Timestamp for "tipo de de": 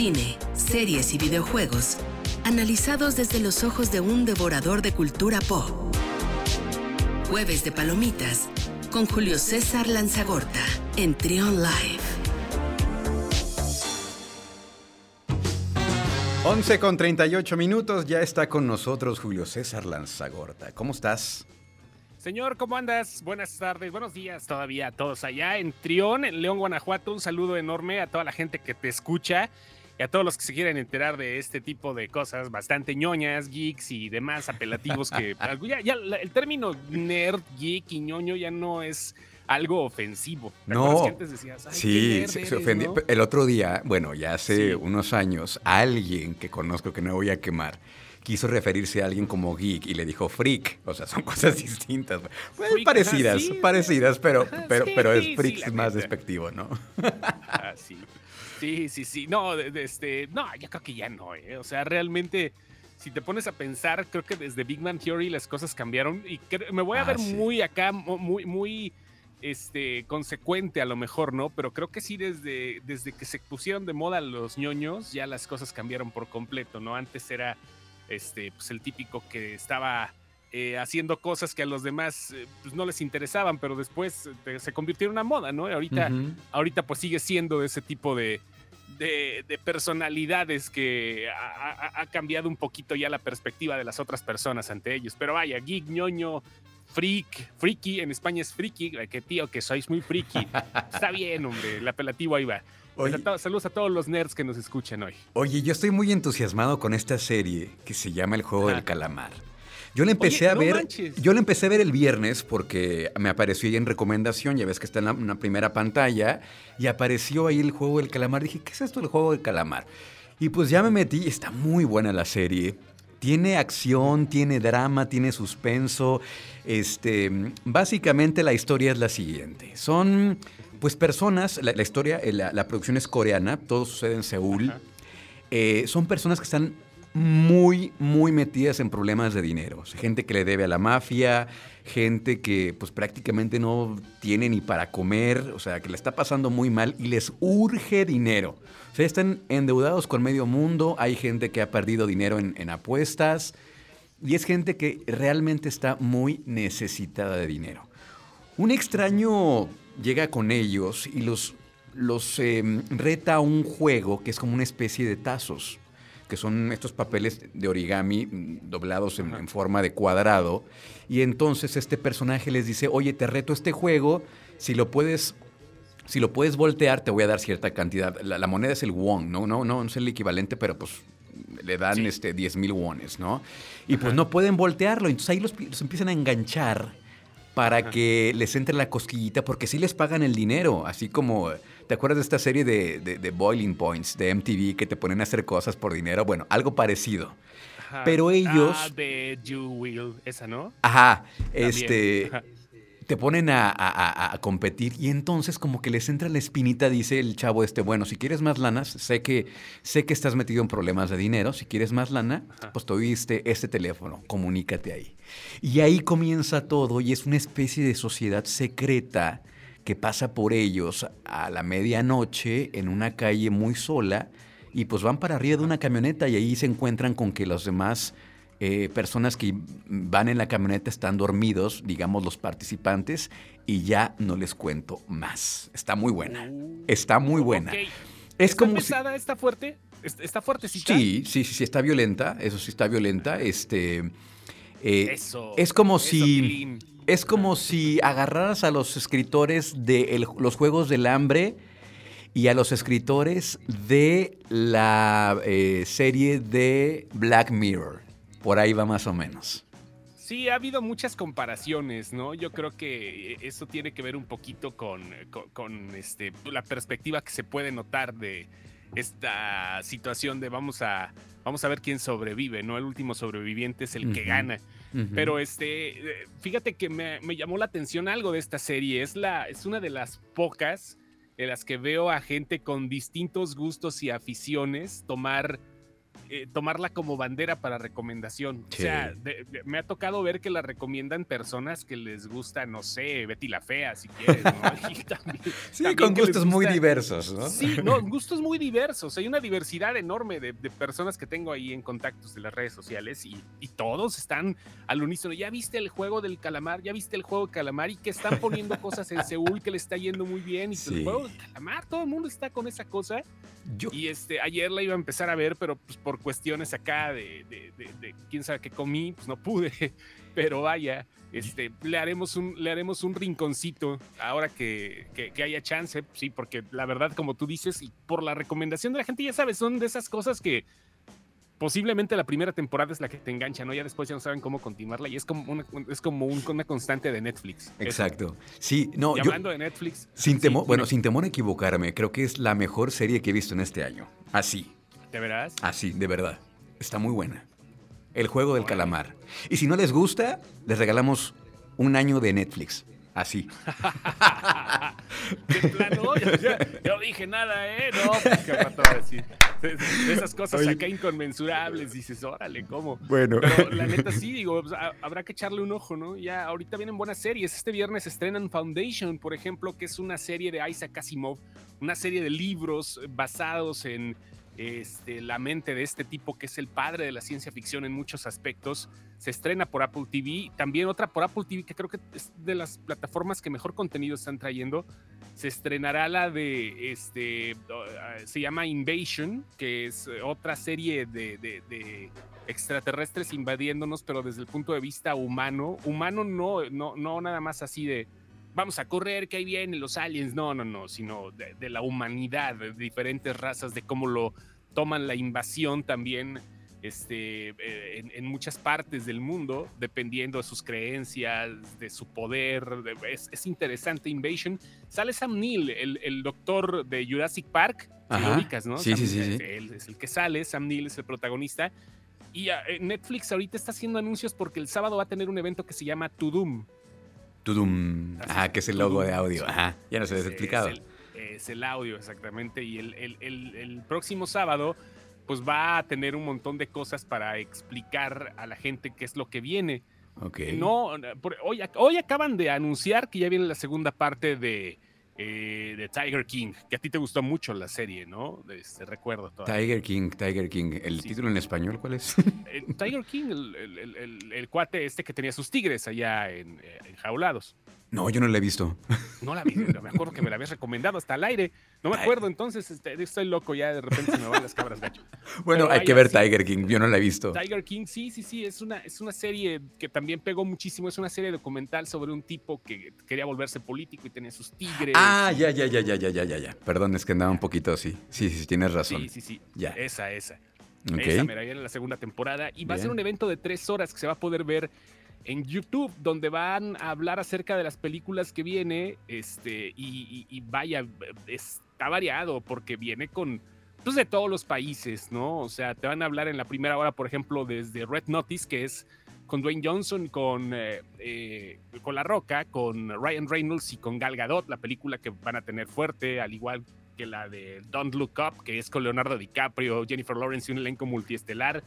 87.80-89.58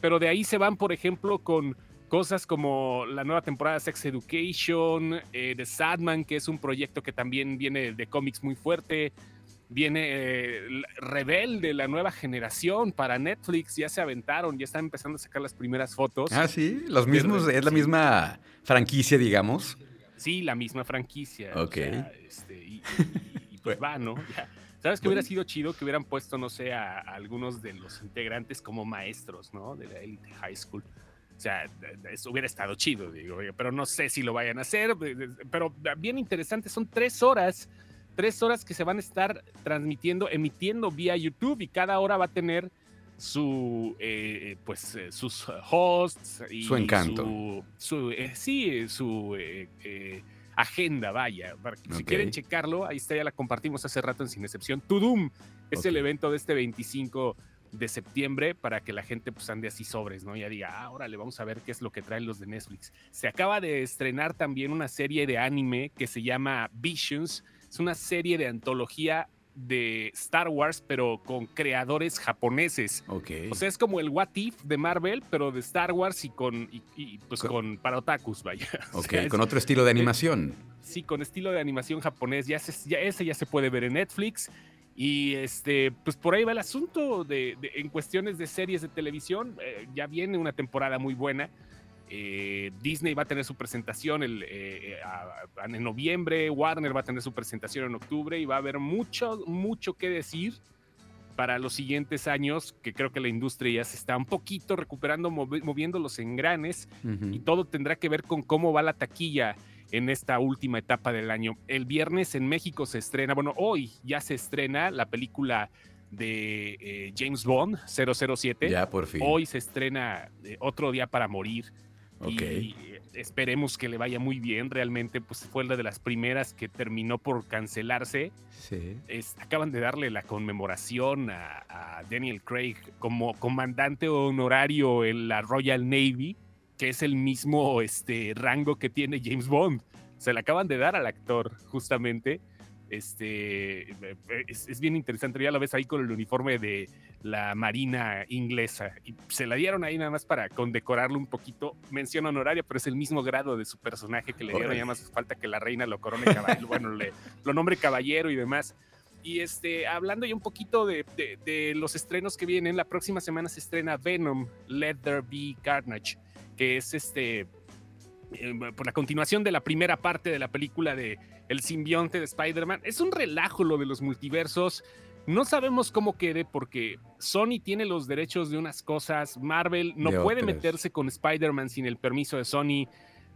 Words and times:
Pero 0.00 0.18
de 0.18 0.28
ahí 0.28 0.44
se 0.44 0.56
van, 0.56 0.76
por 0.76 0.92
ejemplo, 0.92 1.38
con 1.38 1.76
Cosas 2.14 2.46
como 2.46 3.06
la 3.06 3.24
nueva 3.24 3.42
temporada 3.42 3.74
de 3.74 3.80
Sex 3.80 4.04
Education, 4.04 5.20
eh, 5.32 5.54
The 5.56 5.66
Sadman, 5.66 6.24
que 6.24 6.36
es 6.36 6.46
un 6.46 6.58
proyecto 6.58 7.02
que 7.02 7.10
también 7.10 7.58
viene 7.58 7.90
de 7.90 8.06
cómics 8.06 8.44
muy 8.44 8.54
fuerte. 8.54 9.12
Viene 9.68 10.00
eh, 10.12 10.82
Rebelde, 10.98 11.74
la 11.74 11.88
nueva 11.88 12.12
generación 12.12 12.92
para 12.92 13.18
Netflix. 13.18 13.74
Ya 13.74 13.88
se 13.88 14.00
aventaron, 14.00 14.56
ya 14.56 14.62
están 14.62 14.84
empezando 14.84 15.16
a 15.16 15.18
sacar 15.18 15.42
las 15.42 15.54
primeras 15.54 15.96
fotos. 15.96 16.30
Ah, 16.30 16.46
sí, 16.46 16.84
los 16.86 17.08
mismos, 17.08 17.48
es 17.48 17.64
la 17.64 17.72
misma 17.72 18.38
franquicia, 18.62 19.18
digamos. 19.18 19.76
Sí, 20.14 20.42
la 20.42 20.54
misma 20.54 20.84
franquicia. 20.84 21.50
Ok. 21.56 21.78
Este, 22.28 22.64
y, 23.50 23.58
pues 23.60 23.76
va, 23.82 23.98
¿no? 23.98 24.14
¿Sabes 24.80 25.00
que 25.00 25.08
hubiera 25.08 25.22
sido 25.24 25.42
chido 25.42 25.72
que 25.72 25.84
hubieran 25.84 26.04
puesto, 26.04 26.38
no 26.38 26.48
sé, 26.48 26.74
a, 26.74 27.00
algunos 27.00 27.60
de 27.60 27.72
los 27.72 28.02
integrantes 28.02 28.62
como 28.62 28.84
maestros, 28.84 29.52
¿no? 29.52 29.74
De 29.74 29.88
la 29.88 29.98
Elite 29.98 30.30
High 30.34 30.54
School. 30.54 30.84
O 31.36 31.40
sea, 31.40 31.68
eso 32.10 32.30
hubiera 32.30 32.46
estado 32.46 32.74
chido, 32.74 33.10
digo, 33.10 33.38
pero 33.56 33.72
no 33.72 33.86
sé 33.86 34.08
si 34.08 34.22
lo 34.22 34.32
vayan 34.32 34.58
a 34.58 34.62
hacer. 34.62 34.96
Pero 35.50 35.74
bien 35.98 36.18
interesante, 36.18 36.68
son 36.68 36.86
tres 36.86 37.22
horas, 37.22 37.68
tres 38.14 38.42
horas 38.42 38.64
que 38.64 38.72
se 38.72 38.84
van 38.84 38.98
a 38.98 39.00
estar 39.00 39.44
transmitiendo, 39.62 40.28
emitiendo 40.30 40.90
vía 40.90 41.16
YouTube 41.16 41.60
y 41.60 41.68
cada 41.68 41.98
hora 41.98 42.16
va 42.16 42.26
a 42.26 42.32
tener 42.32 42.70
su, 43.16 43.96
eh, 43.98 44.56
pues, 44.64 44.94
eh, 44.94 45.12
sus 45.12 45.46
hosts 45.70 46.44
y 46.50 46.62
su 46.62 46.76
encanto. 46.76 47.64
Su, 47.76 48.10
eh, 48.10 48.32
sí, 48.34 48.88
su 48.88 49.36
agenda, 50.56 51.12
vaya. 51.12 51.56
Si 51.90 52.04
quieren 52.04 52.30
checarlo, 52.30 52.86
ahí 52.86 52.96
está, 52.96 53.16
ya 53.16 53.24
la 53.24 53.32
compartimos 53.32 53.84
hace 53.84 54.00
rato 54.00 54.22
en 54.22 54.28
Sin 54.28 54.44
Excepción. 54.44 54.80
Tudum 54.80 55.30
es 55.70 55.84
el 55.84 55.96
evento 55.96 56.30
de 56.30 56.36
este 56.36 56.54
25 56.54 57.36
de 57.78 57.88
septiembre 57.88 58.54
para 58.54 58.80
que 58.80 58.92
la 58.92 59.02
gente 59.02 59.32
pues 59.32 59.48
ande 59.50 59.68
así 59.68 59.84
sobres, 59.84 60.24
¿no? 60.24 60.36
Ya 60.36 60.48
diga, 60.48 60.82
ahora 60.82 61.08
le 61.08 61.16
vamos 61.16 61.40
a 61.40 61.44
ver 61.44 61.60
qué 61.60 61.72
es 61.72 61.82
lo 61.82 61.90
que 61.90 62.02
traen 62.02 62.26
los 62.26 62.38
de 62.38 62.46
Netflix. 62.46 62.92
Se 63.10 63.28
acaba 63.28 63.60
de 63.60 63.82
estrenar 63.82 64.34
también 64.34 64.72
una 64.72 64.88
serie 64.88 65.26
de 65.26 65.38
anime 65.38 65.90
que 65.96 66.06
se 66.06 66.22
llama 66.22 66.70
Visions. 66.72 67.44
Es 67.68 67.80
una 67.80 67.94
serie 67.94 68.38
de 68.38 68.46
antología 68.46 69.28
de 69.54 70.08
Star 70.14 70.48
Wars, 70.48 70.82
pero 70.86 71.20
con 71.24 71.46
creadores 71.46 72.18
japoneses. 72.18 73.04
Okay. 73.06 73.50
O 73.50 73.54
sea, 73.54 73.68
es 73.68 73.78
como 73.78 74.00
el 74.00 74.08
What 74.08 74.30
If 74.34 74.62
de 74.62 74.76
Marvel, 74.76 75.22
pero 75.30 75.52
de 75.52 75.60
Star 75.60 75.92
Wars 75.92 76.24
y 76.24 76.30
con, 76.30 76.68
y, 76.96 77.18
pues 77.28 77.40
con, 77.40 77.78
para 77.78 77.98
otakus, 77.98 78.42
vaya. 78.42 78.66
Ok, 78.92 79.28
con 79.28 79.40
otro 79.40 79.58
estilo 79.58 79.84
de 79.84 79.90
animación. 79.90 80.54
sí, 80.82 81.02
con 81.02 81.22
estilo 81.22 81.52
de 81.52 81.60
animación 81.60 82.00
japonés. 82.00 82.46
Ya, 82.46 82.60
ya 82.86 82.98
ese 82.98 83.24
ya 83.24 83.34
se 83.34 83.46
puede 83.46 83.70
ver 83.70 83.84
en 83.84 83.94
Netflix. 83.94 84.50
Y 84.96 85.34
este, 85.34 85.90
pues 86.04 86.16
por 86.16 86.34
ahí 86.34 86.44
va 86.44 86.52
el 86.52 86.58
asunto 86.58 87.24
de, 87.24 87.56
en 87.74 87.88
cuestiones 87.88 88.38
de 88.38 88.46
series 88.46 88.82
de 88.82 88.88
televisión. 88.88 89.56
Eh, 89.60 89.88
ya 89.94 90.06
viene 90.06 90.38
una 90.38 90.52
temporada 90.52 90.98
muy 90.98 91.14
buena. 91.14 91.50
Eh, 92.08 92.70
Disney 92.80 93.14
va 93.14 93.22
a 93.22 93.26
tener 93.26 93.44
su 93.44 93.54
presentación 93.54 94.22
el, 94.22 94.44
eh, 94.46 94.98
en 95.64 95.82
noviembre, 95.82 96.50
Warner 96.50 96.94
va 96.94 97.00
a 97.00 97.02
tener 97.02 97.22
su 97.22 97.32
presentación 97.32 97.86
en 97.86 97.94
octubre 97.94 98.38
y 98.38 98.44
va 98.44 98.56
a 98.56 98.58
haber 98.58 98.78
mucho, 98.78 99.42
mucho 99.46 99.94
que 99.94 100.10
decir 100.10 100.54
para 101.34 101.58
los 101.58 101.72
siguientes 101.72 102.28
años, 102.28 102.76
que 102.82 102.92
creo 102.92 103.10
que 103.10 103.20
la 103.20 103.28
industria 103.28 103.82
ya 103.82 103.84
se 103.84 103.96
está 103.96 104.16
un 104.16 104.26
poquito 104.26 104.76
recuperando, 104.76 105.30
moviendo 105.30 105.98
los 105.98 106.18
engranes 106.20 106.88
y 107.32 107.40
todo 107.40 107.64
tendrá 107.64 107.96
que 107.96 108.08
ver 108.08 108.22
con 108.22 108.42
cómo 108.42 108.72
va 108.72 108.82
la 108.82 108.92
taquilla 108.92 109.56
en 109.96 110.10
esta 110.10 110.40
última 110.40 110.78
etapa 110.78 111.12
del 111.12 111.30
año. 111.30 111.56
El 111.68 111.84
viernes 111.84 112.34
en 112.34 112.48
México 112.48 112.84
se 112.84 112.98
estrena, 112.98 113.32
bueno, 113.32 113.54
hoy 113.56 113.92
ya 114.02 114.20
se 114.20 114.34
estrena 114.34 114.90
la 114.90 115.06
película 115.06 115.70
de 116.10 116.76
eh, 116.80 117.14
James 117.16 117.44
Bond 117.44 117.78
007. 117.86 118.70
Ya, 118.70 118.90
por 118.90 119.06
fin. 119.06 119.20
Hoy 119.24 119.46
se 119.46 119.58
estrena 119.58 120.30
eh, 120.42 120.56
Otro 120.58 120.90
Día 120.90 121.06
para 121.06 121.28
Morir. 121.28 121.72
Y 122.26 122.74
esperemos 123.12 123.76
que 123.76 123.88
le 123.88 123.98
vaya 123.98 124.18
muy 124.18 124.40
bien. 124.40 124.70
Realmente, 124.70 125.20
pues 125.20 125.46
fue 125.46 125.64
una 125.64 125.76
de 125.76 125.82
las 125.82 125.98
primeras 126.00 126.54
que 126.54 126.68
terminó 126.68 127.18
por 127.18 127.46
cancelarse. 127.46 128.32
Sí. 128.50 128.96
acaban 129.38 129.70
de 129.70 129.80
darle 129.80 130.10
la 130.10 130.22
conmemoración 130.22 131.30
a, 131.30 131.64
a, 131.68 132.02
Daniel 132.10 132.42
Craig 132.42 132.76
como 132.98 133.34
comandante 133.34 134.08
honorario 134.08 135.04
en 135.04 135.28
la 135.28 135.42
Royal 135.42 135.88
Navy 135.88 136.36
que 136.78 136.88
es 136.88 137.02
el 137.02 137.14
mismo 137.14 137.80
este, 137.80 138.32
rango 138.34 138.76
que 138.76 138.90
tiene 138.90 139.20
James 139.22 139.48
Bond. 139.48 139.82
Se 140.18 140.32
le 140.32 140.40
acaban 140.40 140.68
de 140.68 140.78
dar 140.78 140.96
al 140.96 141.06
actor, 141.06 141.52
justamente. 141.66 142.40
Este, 142.90 143.90
es, 144.46 144.78
bien 144.78 144.94
interesante, 144.94 145.42
ya 145.42 145.50
lo 145.50 145.58
ves 145.58 145.74
ahí 145.74 145.84
con 145.84 146.00
el 146.00 146.10
uniforme 146.10 146.58
de 146.58 146.88
la 147.22 147.54
Marina 147.54 148.24
inglesa. 148.28 148.92
Y 149.04 149.14
se 149.28 149.46
la 149.46 149.56
dieron 149.56 149.84
ahí 149.84 149.98
nada 149.98 150.10
más 150.10 150.24
para 150.24 150.48
condecorarlo 150.48 151.18
un 151.18 151.26
poquito. 151.26 151.76
Mención 151.90 152.26
honoraria, 152.26 152.62
pero 152.62 152.78
es 152.78 152.86
el 152.86 152.96
mismo 152.96 153.22
grado 153.22 153.56
de 153.56 153.64
su 153.64 153.78
personaje 153.78 154.32
que 154.32 154.44
le 154.44 154.52
dieron. 154.52 154.76
Ya 154.76 154.84
más 154.84 155.10
falta 155.10 155.34
que 155.34 155.48
la 155.48 155.58
reina 155.58 155.86
lo 155.86 156.00
corone 156.00 156.24
caballero, 156.24 156.68
bueno, 156.68 156.90
le, 156.90 157.12
lo 157.44 157.52
nombre 157.52 157.76
caballero 157.76 158.30
y 158.30 158.36
demás. 158.36 158.74
Y 159.22 159.40
este, 159.40 159.86
hablando 159.86 160.26
ya 160.26 160.34
un 160.34 160.42
poquito 160.42 160.84
de, 160.84 161.06
de, 161.44 161.72
los 161.74 161.94
estrenos 161.94 162.36
que 162.36 162.44
vienen, 162.44 162.76
la 162.76 162.84
próxima 162.84 163.22
semana 163.22 163.48
se 163.48 163.58
estrena 163.58 163.96
Venom, 163.96 164.46
Let 164.68 164.96
There 164.96 165.22
Be 165.22 165.56
Carnage 165.62 166.18
que 166.56 166.76
es 166.76 166.94
este 166.94 167.46
eh, 168.32 168.54
por 168.76 168.86
la 168.86 168.92
continuación 168.92 169.44
de 169.44 169.52
la 169.52 169.60
primera 169.60 169.96
parte 169.96 170.30
de 170.30 170.38
la 170.38 170.48
película 170.48 170.94
de 170.96 171.18
El 171.48 171.60
simbionte 171.60 172.18
de 172.18 172.24
Spider-Man. 172.24 172.80
Es 172.84 173.00
un 173.00 173.12
relajo 173.12 173.64
lo 173.64 173.78
de 173.78 173.86
los 173.86 174.02
multiversos. 174.02 174.82
No 175.26 175.44
sabemos 175.44 175.90
cómo 175.90 176.18
quede 176.18 176.44
porque 176.44 176.98
Sony 177.18 177.60
tiene 177.62 177.86
los 177.86 178.06
derechos 178.06 178.50
de 178.50 178.58
unas 178.58 178.82
cosas, 178.82 179.38
Marvel 179.38 179.94
no 179.96 180.10
puede 180.22 180.42
meterse 180.42 180.90
con 180.90 181.08
Spider-Man 181.08 181.70
sin 181.70 181.86
el 181.86 181.96
permiso 181.96 182.36
de 182.36 182.44
Sony, 182.44 182.88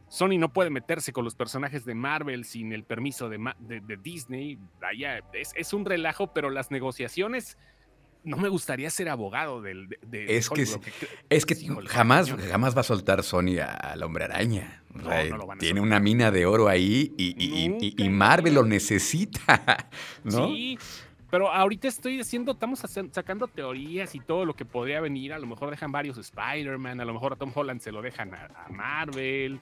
Sony 0.08 0.38
no 0.38 0.52
puede 0.52 0.68
meterse 0.68 1.12
con 1.12 1.24
los 1.24 1.34
personajes 1.34 1.86
de 1.86 1.94
Marvel 1.94 2.44
sin 2.44 2.72
el 2.72 2.84
permiso 2.84 3.28
de, 3.28 3.38
de, 3.60 3.96
Disney. 3.96 4.58
Allá 4.82 5.20
es, 5.32 5.52
es, 5.54 5.72
un 5.72 5.84
relajo, 5.84 6.32
pero 6.32 6.50
las 6.50 6.70
negociaciones 6.70 7.56
no 8.28 8.36
me 8.36 8.48
gustaría 8.48 8.90
ser 8.90 9.08
abogado 9.08 9.60
del, 9.62 9.88
de, 10.06 10.36
es 10.36 10.50
que, 10.50 10.66
es 11.30 11.46
que 11.46 11.56
jamás, 11.86 12.30
jamás 12.50 12.76
va 12.76 12.80
a 12.82 12.84
soltar 12.84 13.22
Sony 13.22 13.58
al 13.60 14.02
hombre 14.02 14.24
araña. 14.24 14.82
tiene 15.58 15.80
una 15.80 15.98
mina 15.98 16.30
de 16.30 16.46
oro 16.46 16.68
ahí 16.68 17.14
y, 17.16 18.08
Marvel 18.08 18.54
lo 18.54 18.64
necesita. 18.64 19.88
¿no? 20.24 20.48
Sí, 20.48 20.78
pero 21.30 21.50
ahorita 21.50 21.88
estoy 21.88 22.16
diciendo, 22.16 22.52
estamos 22.52 22.80
sacando 23.12 23.48
teorías 23.48 24.14
y 24.14 24.20
todo 24.20 24.44
lo 24.44 24.54
que 24.54 24.64
podría 24.64 25.00
venir. 25.00 25.32
A 25.32 25.38
lo 25.38 25.46
mejor 25.46 25.70
dejan 25.70 25.92
varios 25.92 26.18
Spider-Man, 26.18 27.00
a 27.00 27.04
lo 27.04 27.14
mejor 27.14 27.32
a 27.32 27.36
Tom 27.36 27.52
Holland 27.54 27.80
se 27.80 27.92
lo 27.92 28.02
dejan 28.02 28.34
a, 28.34 28.68
Marvel. 28.70 29.60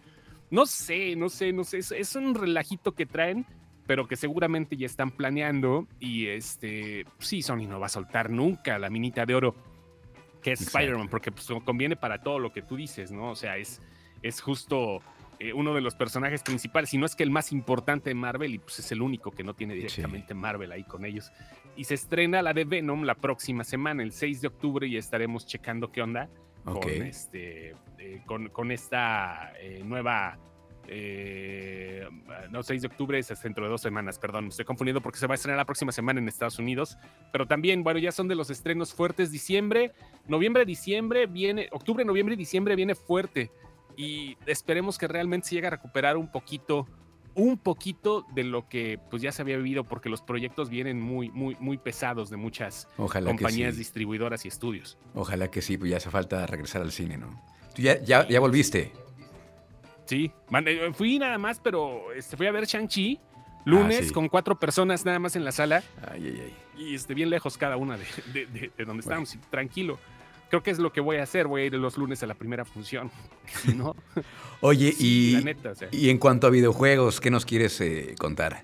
No 0.51 0.67
sé, 0.67 1.17
no 1.17 1.29
sé, 1.29 1.53
no 1.53 1.65
sé. 1.65 1.79
es 1.79 2.17
un 2.17 2.35
relajito 2.35 2.93
que 2.93 3.07
traen 3.07 3.47
pero 3.87 4.07
que 4.07 4.17
seguramente 4.17 4.77
ya 4.77 4.87
están 4.87 5.11
planeando 5.11 5.87
y 6.01 6.27
este, 6.27 7.05
sí, 7.19 7.43
Sony 7.43 7.67
no 7.69 7.81
va 7.81 7.87
a 7.87 7.91
soltar 7.91 8.31
nunca 8.31 8.79
la 8.79 8.91
minita 8.91 9.25
de 9.27 9.35
oro 9.35 9.55
que 10.43 10.53
es 10.53 10.61
Spider-Man, 10.61 11.09
porque 11.09 11.33
pues, 11.33 11.49
conviene 11.65 11.97
para 11.97 12.21
todo 12.21 12.39
lo 12.39 12.53
que 12.53 12.63
tú 12.63 12.77
dices, 12.77 13.11
¿no? 13.11 13.31
O 13.31 13.35
sea, 13.35 13.57
es, 13.57 13.83
es 14.23 14.41
justo 14.41 15.01
eh, 15.41 15.53
uno 15.53 15.75
de 15.75 15.81
los 15.81 15.97
personajes 15.97 16.43
principales, 16.43 16.91
si 16.91 16.99
no 16.99 17.05
es 17.05 17.17
que 17.17 17.25
el 17.25 17.31
más 17.31 17.51
importante 17.51 18.11
de 18.11 18.15
Marvel, 18.15 18.55
y 18.55 18.59
pues 18.59 18.79
es 18.79 18.93
el 18.93 19.03
único 19.03 19.33
que 19.33 19.43
no 19.43 19.55
tiene 19.55 19.75
directamente 19.75 20.35
Marvel 20.35 20.71
ahí 20.73 20.85
con 20.85 21.05
ellos. 21.05 21.33
Y 21.77 21.85
se 21.85 21.95
estrena 21.95 22.43
la 22.43 22.55
de 22.55 22.65
Venom 22.65 23.03
la 23.03 23.17
próxima 23.17 23.65
semana, 23.65 24.03
el 24.03 24.13
6 24.13 24.41
de 24.41 24.49
octubre, 24.49 24.87
y 24.87 24.97
estaremos 24.97 25.47
checando 25.47 25.91
qué 25.91 26.03
onda 26.03 26.29
con, 26.65 26.89
este, 27.03 27.75
eh, 27.99 28.23
con, 28.25 28.71
esta 28.71 29.53
eh, 29.61 29.83
nueva 29.85 30.39
eh, 30.89 32.07
no, 32.51 32.63
6 32.63 32.83
de 32.83 32.89
octubre 32.89 33.19
es 33.19 33.43
dentro 33.43 33.65
de 33.65 33.71
dos 33.71 33.81
semanas, 33.81 34.19
perdón, 34.19 34.45
me 34.45 34.51
estoy 34.51 34.65
confundiendo 34.65 35.01
porque 35.01 35.19
se 35.19 35.27
va 35.27 35.35
a 35.35 35.37
estrenar 35.37 35.59
la 35.59 35.65
próxima 35.65 35.93
semana 35.93 36.21
en 36.21 36.29
Estados 36.29 36.59
Unidos, 36.59 36.97
pero 37.33 37.47
también, 37.47 37.83
bueno, 37.83 37.99
ya 37.99 38.13
son 38.13 38.29
de 38.29 38.35
los 38.35 38.51
estrenos 38.51 38.95
fuertes, 38.95 39.31
diciembre, 39.33 39.93
noviembre, 40.29 40.65
diciembre, 40.65 41.27
viene, 41.27 41.69
octubre, 41.73 42.05
noviembre 42.05 42.35
y 42.35 42.39
diciembre 42.39 42.77
viene 42.77 42.95
fuerte 42.95 43.51
y 43.97 44.37
esperemos 44.47 44.99
que 44.99 45.09
realmente 45.09 45.49
se 45.49 45.55
llegue 45.57 45.67
a 45.69 45.71
recuperar 45.71 46.17
un 46.17 46.31
poquito, 46.31 46.87
un 47.35 47.59
poquito 47.59 48.27
de 48.35 48.45
lo 48.45 48.69
que 48.69 48.99
pues 49.11 49.23
ya 49.23 49.33
se 49.33 49.43
había 49.43 49.57
vivido 49.57 49.85
porque 49.85 50.09
los 50.09 50.23
proyectos 50.23 50.69
vienen 50.69 51.01
muy, 51.01 51.31
muy, 51.31 51.57
muy 51.59 51.79
pesados 51.79 52.31
de 52.31 52.37
muchas 52.37 52.89
compañías 52.97 53.77
distribuidoras 53.77 54.45
y 54.45 54.49
estudios. 54.49 54.99
Ojalá 55.15 55.51
que 55.51 55.63
sí, 55.63 55.79
pues 55.79 55.91
ya 55.91 55.97
hace 55.97 56.11
falta 56.11 56.47
regresar 56.47 56.83
al 56.83 56.93
cine, 56.93 57.17
¿no? 57.17 57.43
Tú 57.75 57.83
ya, 57.83 58.03
ya, 58.03 58.27
ya 58.29 58.41
volviste. 58.41 58.93
Sí, 60.07 60.31
eh, 60.67 60.91
fui 60.95 61.19
nada 61.19 61.37
más, 61.37 61.61
pero 61.61 62.13
este, 62.13 62.37
fui 62.37 62.47
a 62.47 62.53
ver 62.53 62.65
Shang-Chi 62.65 63.21
lunes 63.67 64.09
ah, 64.11 64.15
con 64.15 64.29
cuatro 64.29 64.59
personas 64.59 65.05
nada 65.05 65.19
más 65.19 65.37
en 65.37 65.45
la 65.45 65.53
sala. 65.53 65.83
Ay, 66.11 66.23
ay, 66.25 66.43
ay. 66.45 66.55
Y 66.79 66.95
este, 66.95 67.15
bien 67.15 67.29
lejos 67.29 67.59
cada 67.59 67.77
una 67.77 67.99
de, 67.99 68.47
de, 68.47 68.85
donde 68.85 69.01
estábamos, 69.01 69.37
tranquilo. 69.51 69.99
Creo 70.49 70.63
que 70.63 70.71
es 70.71 70.79
lo 70.79 70.93
que 70.93 71.01
voy 71.01 71.17
a 71.17 71.25
hacer, 71.25 71.49
voy 71.49 71.63
a 71.63 71.65
ir 71.65 71.75
los 71.75 71.99
lunes 71.99 72.23
a 72.23 72.27
la 72.27 72.35
primera 72.35 72.65
función. 72.65 73.11
¿no? 73.75 73.97
Oye, 74.61 74.95
y, 74.99 75.37
y 75.91 76.11
en 76.11 76.19
cuanto 76.19 76.47
a 76.47 76.51
videojuegos, 76.51 77.21
¿qué 77.21 77.31
nos 77.31 77.45
quieres 77.45 77.81
eh, 77.81 78.15
contar? 78.19 78.63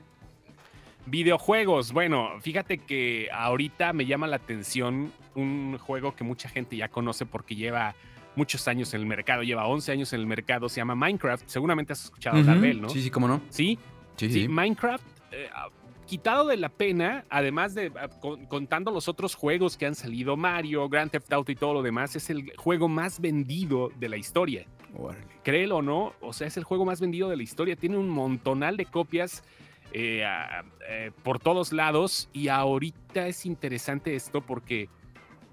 Videojuegos, 1.07 1.93
bueno, 1.93 2.31
fíjate 2.41 2.79
que 2.79 3.29
ahorita 3.33 3.93
me 3.93 4.07
llama 4.07 4.29
la 4.29 4.37
atención 4.37 5.13
un 5.35 5.77
juego 5.79 6.15
que 6.15 6.23
mucha 6.23 6.49
gente 6.49 6.77
ya 6.77 6.89
conoce 6.89 7.27
porque 7.27 7.57
lleva 7.57 7.97
muchos 8.37 8.67
años 8.69 8.93
en 8.95 9.01
el 9.01 9.07
mercado, 9.07 9.43
lleva 9.43 9.67
11 9.67 9.93
años 9.93 10.13
en 10.13 10.21
el 10.21 10.27
mercado, 10.27 10.69
se 10.69 10.77
llama 10.77 10.95
Minecraft. 10.95 11.47
Seguramente 11.47 11.93
has 11.93 12.05
escuchado 12.05 12.39
hablar 12.39 12.61
de 12.61 12.71
él, 12.71 12.81
¿no? 12.81 12.89
Sí, 12.89 13.03
sí, 13.03 13.11
cómo 13.11 13.29
no. 13.29 13.43
Sí, 13.49 13.79
sí, 14.17 14.49
Minecraft. 14.49 15.05
Eh, 15.33 15.49
ah, 15.55 15.69
quitado 16.07 16.47
de 16.47 16.57
la 16.59 16.69
pena, 16.69 17.25
además 17.31 17.75
de 17.75 17.91
ah, 17.97 18.09
contando 18.49 18.91
los 18.91 19.09
otros 19.09 19.35
juegos 19.35 19.77
que 19.77 19.87
han 19.87 19.95
salido, 19.95 20.37
Mario, 20.37 20.89
Grand 20.89 21.11
Theft 21.11 21.33
Auto 21.33 21.53
y 21.53 21.57
todo 21.57 21.75
lo 21.75 21.83
demás, 21.83 22.17
es 22.17 22.29
el 22.31 22.53
juego 22.57 22.89
más 22.89 23.21
vendido 23.21 23.91
de 23.99 24.09
la 24.09 24.17
historia. 24.17 24.67
Créelo 25.43 25.79
o 25.79 25.83
no, 25.83 26.13
o 26.21 26.33
sea, 26.33 26.47
es 26.47 26.57
el 26.57 26.65
juego 26.65 26.85
más 26.85 27.01
vendido 27.01 27.31
de 27.31 27.37
la 27.37 27.43
historia. 27.43 27.77
Tiene 27.77 27.97
un 27.97 28.11
montonal 28.11 28.77
de 28.77 28.85
copias 28.85 29.43
eh, 29.93 30.25
eh, 30.89 31.11
por 31.23 31.39
todos 31.39 31.73
lados 31.73 32.29
y 32.33 32.49
ahorita 32.49 33.27
es 33.27 33.47
interesante 33.47 34.15
esto 34.15 34.41
porque 34.41 34.89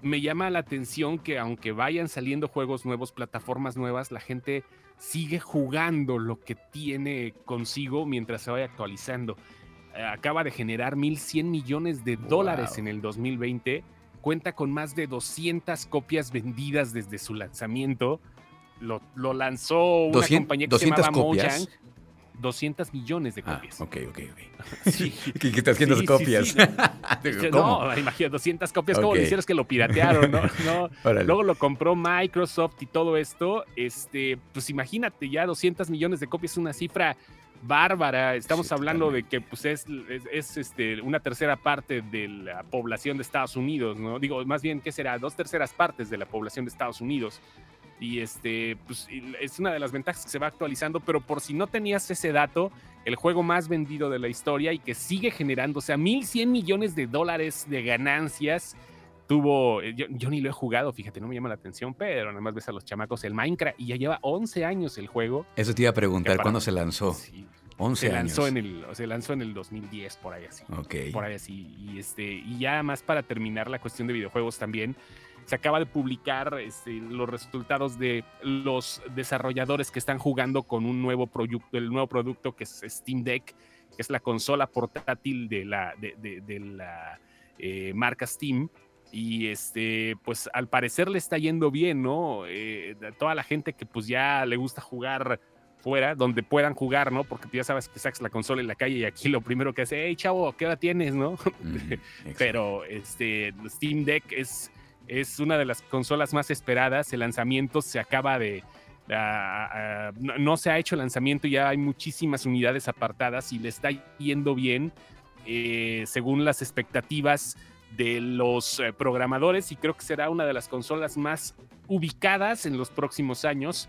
me 0.02 0.20
llama 0.20 0.50
la 0.50 0.60
atención 0.60 1.18
que 1.18 1.38
aunque 1.38 1.72
vayan 1.72 2.08
saliendo 2.08 2.48
juegos 2.48 2.84
nuevos, 2.84 3.12
plataformas 3.12 3.76
nuevas, 3.76 4.12
la 4.12 4.20
gente 4.20 4.64
sigue 4.98 5.40
jugando 5.40 6.18
lo 6.18 6.40
que 6.40 6.54
tiene 6.54 7.34
consigo 7.44 8.06
mientras 8.06 8.42
se 8.42 8.50
vaya 8.50 8.66
actualizando. 8.66 9.36
Eh, 9.94 10.02
acaba 10.02 10.44
de 10.44 10.50
generar 10.50 10.96
1.100 10.96 11.44
millones 11.44 12.04
de 12.04 12.16
dólares 12.16 12.78
en 12.78 12.86
el 12.86 13.00
2020. 13.00 13.82
Cuenta 14.20 14.54
con 14.54 14.70
más 14.70 14.94
de 14.94 15.06
200 15.06 15.86
copias 15.86 16.30
vendidas 16.30 16.92
desde 16.92 17.18
su 17.18 17.34
lanzamiento. 17.34 18.20
Lo, 18.80 19.00
lanzó 19.34 20.06
una 20.06 20.26
compañía 20.26 20.68
que 20.68 20.78
se 20.78 20.86
llamaba 20.86 21.10
Mojang. 21.10 21.66
200 22.40 22.92
millones 22.92 23.34
de 23.34 23.42
ah, 23.46 23.54
copias. 23.54 23.80
ok, 23.80 23.96
ok, 24.08 24.18
ok. 24.32 24.40
Sí. 24.90 25.14
¿Qué, 25.40 25.48
estás 25.48 25.74
haciendo 25.74 26.02
copias? 26.04 26.54
¿Cómo? 27.50 27.84
no, 27.84 27.98
imagínate, 27.98 28.30
200 28.30 28.72
copias, 28.72 28.98
como 28.98 29.14
le 29.14 29.22
hicieron 29.22 29.44
que 29.44 29.54
lo 29.54 29.64
piratearon, 29.64 30.30
¿no? 30.30 30.90
Luego 31.24 31.42
lo 31.42 31.54
compró 31.54 31.94
Microsoft 31.96 32.80
y 32.80 32.86
todo 32.86 33.16
esto. 33.16 33.64
Este, 33.76 34.38
pues 34.52 34.70
imagínate, 34.70 35.28
ya 35.28 35.46
200 35.46 35.90
millones 35.90 36.20
de 36.20 36.26
copias 36.26 36.52
es 36.52 36.58
una 36.58 36.72
cifra 36.72 37.16
bárbara. 37.62 38.34
Estamos 38.34 38.70
hablando 38.72 39.10
de 39.10 39.22
que 39.24 39.40
pues, 39.40 39.64
es, 39.64 39.86
es, 40.32 40.56
este, 40.56 41.00
una 41.00 41.20
tercera 41.20 41.56
parte 41.56 42.02
de 42.02 42.28
la 42.28 42.62
población 42.62 43.16
de 43.16 43.22
Estados 43.22 43.56
Unidos, 43.56 43.98
¿no? 43.98 44.18
Digo, 44.18 44.44
más 44.44 44.62
bien, 44.62 44.80
¿qué 44.80 44.92
será? 44.92 45.18
Dos 45.18 45.34
terceras 45.34 45.72
partes 45.72 46.10
de 46.10 46.18
la 46.18 46.26
población 46.26 46.64
de 46.64 46.70
Estados 46.70 47.00
Unidos. 47.00 47.40
Y 48.00 48.20
este, 48.20 48.76
pues, 48.86 49.06
es 49.40 49.58
una 49.58 49.72
de 49.72 49.78
las 49.78 49.92
ventajas 49.92 50.24
que 50.24 50.30
se 50.30 50.38
va 50.38 50.46
actualizando, 50.46 51.00
pero 51.00 51.20
por 51.20 51.40
si 51.40 51.52
no 51.52 51.66
tenías 51.66 52.10
ese 52.10 52.32
dato, 52.32 52.72
el 53.04 53.14
juego 53.14 53.42
más 53.42 53.68
vendido 53.68 54.08
de 54.08 54.18
la 54.18 54.28
historia 54.28 54.72
y 54.72 54.78
que 54.78 54.94
sigue 54.94 55.30
generando, 55.30 55.78
o 55.78 55.82
sea, 55.82 55.96
1.100 55.96 56.46
millones 56.46 56.94
de 56.94 57.06
dólares 57.06 57.66
de 57.68 57.82
ganancias 57.82 58.74
tuvo, 59.26 59.82
yo, 59.82 60.06
yo, 60.08 60.28
ni 60.28 60.40
lo 60.40 60.48
he 60.48 60.52
jugado, 60.52 60.92
fíjate, 60.92 61.20
no 61.20 61.28
me 61.28 61.34
llama 61.36 61.48
la 61.48 61.54
atención, 61.54 61.94
pero 61.94 62.30
nada 62.30 62.40
más 62.40 62.52
ves 62.52 62.68
a 62.68 62.72
los 62.72 62.84
chamacos 62.84 63.22
el 63.22 63.32
Minecraft 63.32 63.78
y 63.78 63.86
ya 63.86 63.96
lleva 63.96 64.18
11 64.22 64.64
años 64.64 64.98
el 64.98 65.06
juego. 65.06 65.46
Eso 65.54 65.72
te 65.72 65.82
iba 65.82 65.90
a 65.90 65.94
preguntar, 65.94 66.38
¿cuándo 66.42 66.60
se 66.60 66.72
lanzó? 66.72 67.14
Sí, 67.14 67.46
11 67.80 68.06
se 68.08 68.12
lanzó 68.12 68.46
en 68.46 68.56
el 68.56 68.84
se 68.92 69.06
lanzó 69.06 69.32
en 69.32 69.42
el 69.42 69.54
2010 69.54 70.16
por 70.16 70.34
ahí 70.34 70.44
así. 70.44 70.64
Ok. 70.76 71.12
Por 71.12 71.24
ahí 71.24 71.34
así 71.34 71.74
y 71.78 71.98
este 71.98 72.24
y 72.24 72.58
ya 72.58 72.82
más 72.82 73.02
para 73.02 73.22
terminar 73.22 73.70
la 73.70 73.78
cuestión 73.78 74.06
de 74.08 74.14
videojuegos 74.14 74.58
también 74.58 74.96
se 75.50 75.56
acaba 75.56 75.80
de 75.80 75.86
publicar 75.86 76.60
este, 76.60 76.92
los 76.92 77.28
resultados 77.28 77.98
de 77.98 78.22
los 78.40 79.02
desarrolladores 79.16 79.90
que 79.90 79.98
están 79.98 80.16
jugando 80.16 80.62
con 80.62 80.86
un 80.86 81.02
nuevo 81.02 81.26
producto, 81.26 81.76
el 81.76 81.88
nuevo 81.90 82.06
producto 82.06 82.54
que 82.54 82.62
es 82.62 82.84
Steam 82.86 83.24
Deck, 83.24 83.46
que 83.46 83.96
es 83.98 84.10
la 84.10 84.20
consola 84.20 84.68
portátil 84.68 85.48
de 85.48 85.64
la, 85.64 85.92
de, 85.98 86.60
la 86.60 87.18
eh, 87.58 87.90
marca 87.96 88.28
Steam. 88.28 88.68
Y 89.10 89.48
este, 89.48 90.14
pues 90.24 90.48
al 90.52 90.68
parecer 90.68 91.08
le 91.08 91.18
está 91.18 91.36
yendo 91.36 91.72
bien, 91.72 92.00
¿no? 92.00 92.44
Eh, 92.46 92.96
toda 93.18 93.34
la 93.34 93.42
gente 93.42 93.72
que 93.72 93.86
pues 93.86 94.06
ya 94.06 94.46
le 94.46 94.54
gusta 94.54 94.80
jugar 94.80 95.40
fuera, 95.78 96.14
donde 96.14 96.44
puedan 96.44 96.74
jugar, 96.74 97.10
¿no? 97.10 97.24
Porque 97.24 97.48
ya 97.50 97.64
sabes 97.64 97.88
que 97.88 97.98
sacas 97.98 98.20
la 98.20 98.30
consola 98.30 98.60
en 98.60 98.68
la 98.68 98.76
calle 98.76 98.98
y 98.98 99.04
aquí 99.04 99.28
lo 99.28 99.40
primero 99.40 99.74
que 99.74 99.82
hace, 99.82 100.06
hey 100.06 100.14
chavo, 100.14 100.56
¿qué 100.56 100.66
hora 100.66 100.76
tienes, 100.76 101.12
no? 101.12 101.36
Pero 102.38 102.84
este, 102.84 103.52
Steam 103.66 104.04
Deck 104.04 104.30
es 104.30 104.70
es 105.10 105.40
una 105.40 105.58
de 105.58 105.64
las 105.64 105.82
consolas 105.82 106.32
más 106.32 106.50
esperadas. 106.50 107.12
El 107.12 107.20
lanzamiento 107.20 107.82
se 107.82 107.98
acaba 107.98 108.38
de... 108.38 108.62
no, 110.38 110.56
se 110.56 110.70
ha 110.70 110.78
hecho 110.78 110.94
el 110.94 111.00
lanzamiento, 111.00 111.48
ya 111.48 111.68
hay 111.68 111.76
muchísimas 111.76 112.46
unidades 112.46 112.86
apartadas 112.86 113.52
y 113.52 113.58
le 113.58 113.68
está 113.68 113.90
yendo 114.18 114.54
bien 114.54 114.92
eh, 115.46 116.04
según 116.06 116.44
las 116.44 116.62
expectativas 116.62 117.56
de 117.96 118.20
los 118.20 118.78
eh, 118.78 118.92
programadores 118.92 119.72
y 119.72 119.76
creo 119.76 119.94
que 119.94 120.04
será 120.04 120.30
una 120.30 120.44
de 120.44 120.52
las 120.52 120.68
consolas 120.68 121.16
más 121.16 121.56
ubicadas 121.88 122.66
en 122.66 122.78
los 122.78 122.88
próximos 122.90 123.44
años 123.44 123.88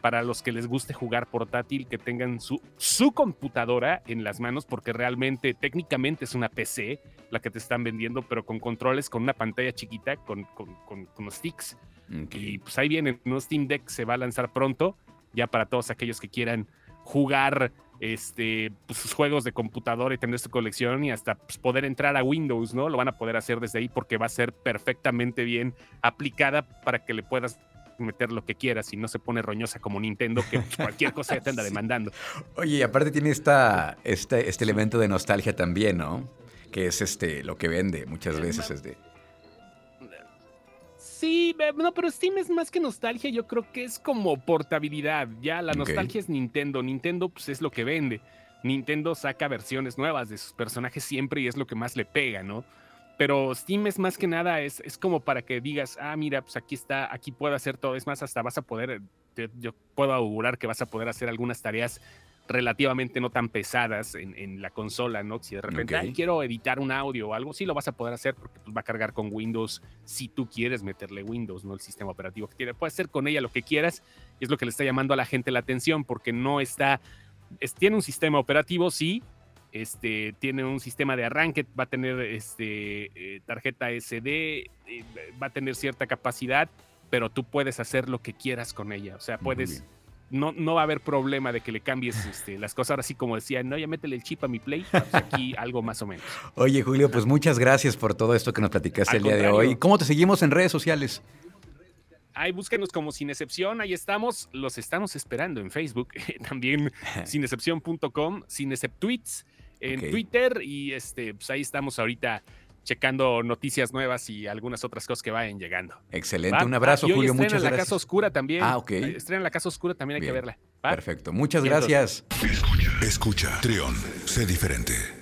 para 0.00 0.22
los 0.22 0.42
que 0.42 0.52
les 0.52 0.66
guste 0.66 0.94
jugar 0.94 1.26
portátil, 1.26 1.86
que 1.86 1.98
tengan 1.98 2.40
su, 2.40 2.60
su 2.76 3.12
computadora 3.12 4.02
en 4.06 4.24
las 4.24 4.40
manos, 4.40 4.66
porque 4.66 4.92
realmente 4.92 5.54
técnicamente 5.54 6.24
es 6.24 6.34
una 6.34 6.48
PC 6.48 7.00
la 7.30 7.40
que 7.40 7.50
te 7.50 7.58
están 7.58 7.84
vendiendo, 7.84 8.22
pero 8.22 8.44
con 8.44 8.58
controles, 8.58 9.08
con 9.08 9.22
una 9.22 9.34
pantalla 9.34 9.72
chiquita, 9.72 10.16
con, 10.16 10.44
con, 10.54 11.08
los 11.18 11.34
sticks. 11.34 11.76
Y 12.32 12.58
pues 12.58 12.76
ahí 12.78 12.88
viene, 12.88 13.20
¿no? 13.24 13.40
Steam 13.40 13.68
Deck 13.68 13.88
se 13.88 14.04
va 14.04 14.14
a 14.14 14.16
lanzar 14.16 14.52
pronto, 14.52 14.96
ya 15.32 15.46
para 15.46 15.66
todos 15.66 15.90
aquellos 15.90 16.20
que 16.20 16.28
quieran 16.28 16.66
jugar 17.04 17.72
este, 18.00 18.72
pues, 18.86 18.98
sus 18.98 19.12
juegos 19.12 19.44
de 19.44 19.52
computadora 19.52 20.14
y 20.14 20.18
tener 20.18 20.38
su 20.38 20.50
colección 20.50 21.04
y 21.04 21.12
hasta 21.12 21.36
pues, 21.36 21.58
poder 21.58 21.84
entrar 21.84 22.16
a 22.16 22.24
Windows, 22.24 22.74
¿no? 22.74 22.88
Lo 22.88 22.96
van 22.96 23.08
a 23.08 23.18
poder 23.18 23.36
hacer 23.36 23.60
desde 23.60 23.78
ahí 23.78 23.88
porque 23.88 24.16
va 24.16 24.26
a 24.26 24.30
ser 24.30 24.52
perfectamente 24.52 25.44
bien 25.44 25.74
aplicada 26.02 26.62
para 26.82 27.04
que 27.04 27.14
le 27.14 27.22
puedas 27.22 27.60
meter 28.00 28.32
lo 28.32 28.44
que 28.44 28.54
quieras 28.54 28.92
y 28.92 28.96
no 28.96 29.08
se 29.08 29.18
pone 29.18 29.42
roñosa 29.42 29.78
como 29.78 30.00
Nintendo, 30.00 30.42
que 30.50 30.60
cualquier 30.76 31.12
cosa 31.12 31.36
ya 31.36 31.42
te 31.42 31.50
anda 31.50 31.62
demandando. 31.62 32.12
Oye, 32.56 32.82
aparte 32.82 33.10
tiene 33.10 33.30
esta, 33.30 33.98
este, 34.04 34.48
este 34.48 34.64
elemento 34.64 34.98
de 34.98 35.08
nostalgia 35.08 35.54
también, 35.54 35.98
¿no? 35.98 36.28
Que 36.70 36.86
es 36.86 37.00
este 37.00 37.42
lo 37.42 37.56
que 37.56 37.68
vende 37.68 38.06
muchas 38.06 38.40
veces. 38.40 38.70
Es 38.70 38.82
de... 38.82 38.96
Sí, 41.20 41.54
no, 41.76 41.92
pero 41.92 42.10
Steam 42.10 42.38
es 42.38 42.48
más 42.48 42.70
que 42.70 42.80
nostalgia, 42.80 43.28
yo 43.30 43.46
creo 43.46 43.70
que 43.72 43.84
es 43.84 43.98
como 43.98 44.38
portabilidad. 44.38 45.28
Ya 45.42 45.60
la 45.60 45.74
nostalgia 45.74 46.18
es 46.18 46.30
Nintendo. 46.30 46.82
Nintendo 46.82 47.28
pues, 47.28 47.50
es 47.50 47.60
lo 47.60 47.70
que 47.70 47.84
vende. 47.84 48.22
Nintendo 48.62 49.14
saca 49.14 49.46
versiones 49.46 49.98
nuevas 49.98 50.28
de 50.30 50.38
sus 50.38 50.54
personajes 50.54 51.04
siempre 51.04 51.42
y 51.42 51.46
es 51.46 51.58
lo 51.58 51.66
que 51.66 51.74
más 51.74 51.94
le 51.94 52.06
pega, 52.06 52.42
¿no? 52.42 52.64
Pero 53.20 53.54
Steam 53.54 53.86
es 53.86 53.98
más 53.98 54.16
que 54.16 54.26
nada, 54.26 54.62
es, 54.62 54.80
es 54.80 54.96
como 54.96 55.20
para 55.20 55.42
que 55.42 55.60
digas, 55.60 55.98
ah, 56.00 56.16
mira, 56.16 56.40
pues 56.40 56.56
aquí 56.56 56.74
está, 56.74 57.12
aquí 57.12 57.32
puedo 57.32 57.54
hacer 57.54 57.76
todo. 57.76 57.94
Es 57.94 58.06
más, 58.06 58.22
hasta 58.22 58.40
vas 58.40 58.56
a 58.56 58.62
poder, 58.62 59.02
yo 59.58 59.74
puedo 59.94 60.14
augurar 60.14 60.56
que 60.56 60.66
vas 60.66 60.80
a 60.80 60.86
poder 60.86 61.06
hacer 61.06 61.28
algunas 61.28 61.60
tareas 61.60 62.00
relativamente 62.48 63.20
no 63.20 63.28
tan 63.28 63.50
pesadas 63.50 64.14
en, 64.14 64.62
la 64.62 64.70
consola, 64.70 65.22
¿no? 65.22 65.38
Si 65.42 65.54
de 65.54 65.60
repente 65.60 66.12
quiero 66.14 66.42
editar 66.42 66.80
un 66.80 66.90
audio 66.90 67.28
o 67.28 67.34
algo, 67.34 67.52
sí 67.52 67.66
lo 67.66 67.74
vas 67.74 67.88
a 67.88 67.92
poder 67.92 68.14
hacer 68.14 68.34
porque 68.34 68.58
pues, 68.58 68.74
va 68.74 68.80
a 68.80 68.84
cargar 68.84 69.12
con 69.12 69.28
Windows 69.30 69.82
si 70.04 70.28
tú 70.28 70.48
quieres 70.48 70.82
meterle 70.82 71.22
Windows, 71.22 71.62
¿no? 71.62 71.74
El 71.74 71.80
sistema 71.80 72.12
operativo 72.12 72.48
que 72.48 72.56
tiene. 72.56 72.72
Puedes 72.72 72.94
hacer 72.94 73.10
con 73.10 73.28
ella 73.28 73.42
lo 73.42 73.52
que 73.52 73.60
quieras 73.60 74.02
es 74.40 74.48
lo 74.48 74.56
que 74.56 74.64
le 74.64 74.70
está 74.70 74.82
llamando 74.82 75.12
a 75.12 75.18
la 75.18 75.26
gente 75.26 75.50
la 75.50 75.58
atención 75.58 76.04
porque 76.04 76.32
no 76.32 76.62
está, 76.62 77.02
tiene 77.78 77.96
un 77.96 78.02
sistema 78.02 78.38
operativo, 78.38 78.90
sí, 78.90 79.22
este, 79.72 80.34
tiene 80.38 80.64
un 80.64 80.80
sistema 80.80 81.16
de 81.16 81.24
arranque, 81.24 81.66
va 81.78 81.84
a 81.84 81.86
tener 81.86 82.20
este, 82.20 83.10
eh, 83.14 83.40
tarjeta 83.46 83.88
SD, 83.90 84.28
eh, 84.28 85.04
va 85.40 85.48
a 85.48 85.50
tener 85.50 85.74
cierta 85.74 86.06
capacidad, 86.06 86.68
pero 87.10 87.30
tú 87.30 87.44
puedes 87.44 87.80
hacer 87.80 88.08
lo 88.08 88.20
que 88.20 88.32
quieras 88.32 88.72
con 88.72 88.92
ella. 88.92 89.16
O 89.16 89.20
sea, 89.20 89.38
puedes, 89.38 89.84
no, 90.30 90.52
no 90.52 90.74
va 90.74 90.82
a 90.82 90.84
haber 90.84 91.00
problema 91.00 91.52
de 91.52 91.60
que 91.60 91.72
le 91.72 91.80
cambies 91.80 92.24
este, 92.26 92.58
las 92.58 92.74
cosas. 92.74 92.92
Ahora 92.92 93.02
sí, 93.02 93.14
como 93.14 93.34
decía, 93.34 93.62
no, 93.62 93.76
ya 93.76 93.86
métele 93.86 94.16
el 94.16 94.22
chip 94.22 94.42
a 94.44 94.48
mi 94.48 94.58
Play, 94.58 94.84
pues 94.90 95.14
aquí 95.14 95.54
algo 95.56 95.82
más 95.82 96.00
o 96.02 96.06
menos. 96.06 96.24
Oye, 96.54 96.82
Julio, 96.82 97.10
pues 97.10 97.26
muchas 97.26 97.58
gracias 97.58 97.96
por 97.96 98.14
todo 98.14 98.34
esto 98.34 98.52
que 98.52 98.60
nos 98.60 98.70
platicaste 98.70 99.18
el 99.18 99.22
día 99.24 99.36
de 99.36 99.48
hoy. 99.48 99.76
¿Cómo 99.76 99.98
te 99.98 100.04
seguimos 100.04 100.42
en 100.42 100.50
redes 100.50 100.72
sociales? 100.72 101.22
Ahí 102.34 102.52
búsquenos 102.52 102.90
como 102.90 103.12
Sin 103.12 103.30
Excepción, 103.30 103.80
ahí 103.80 103.92
estamos, 103.92 104.48
los 104.52 104.78
estamos 104.78 105.16
esperando 105.16 105.60
en 105.60 105.70
Facebook, 105.70 106.08
también 106.48 106.92
sinexcepción.com, 107.24 108.42
Sin 108.46 108.74
Tweets 108.98 109.46
en 109.80 110.10
Twitter 110.10 110.60
y 110.62 110.92
este, 110.92 111.34
pues 111.34 111.48
ahí 111.50 111.62
estamos 111.62 111.98
ahorita 111.98 112.42
checando 112.84 113.42
noticias 113.42 113.92
nuevas 113.92 114.28
y 114.30 114.46
algunas 114.46 114.84
otras 114.84 115.06
cosas 115.06 115.22
que 115.22 115.30
vayan 115.30 115.58
llegando. 115.58 115.94
Excelente, 116.10 116.64
un 116.64 116.74
abrazo 116.74 117.08
Julio, 117.08 117.34
muchas 117.34 117.52
gracias. 117.52 117.70
la 117.70 117.76
Casa 117.76 117.94
Oscura 117.94 118.30
también. 118.30 118.62
Ah, 118.62 118.76
ok. 118.76 118.90
Estrena 118.90 119.42
la 119.42 119.50
Casa 119.50 119.68
Oscura, 119.68 119.94
también 119.94 120.20
hay 120.20 120.26
que 120.26 120.32
verla. 120.32 120.58
Perfecto, 120.80 121.32
muchas 121.32 121.64
gracias. 121.64 122.24
Escucha, 122.42 122.90
escucha, 123.02 123.60
Trión, 123.60 123.94
sé 124.24 124.46
diferente. 124.46 125.19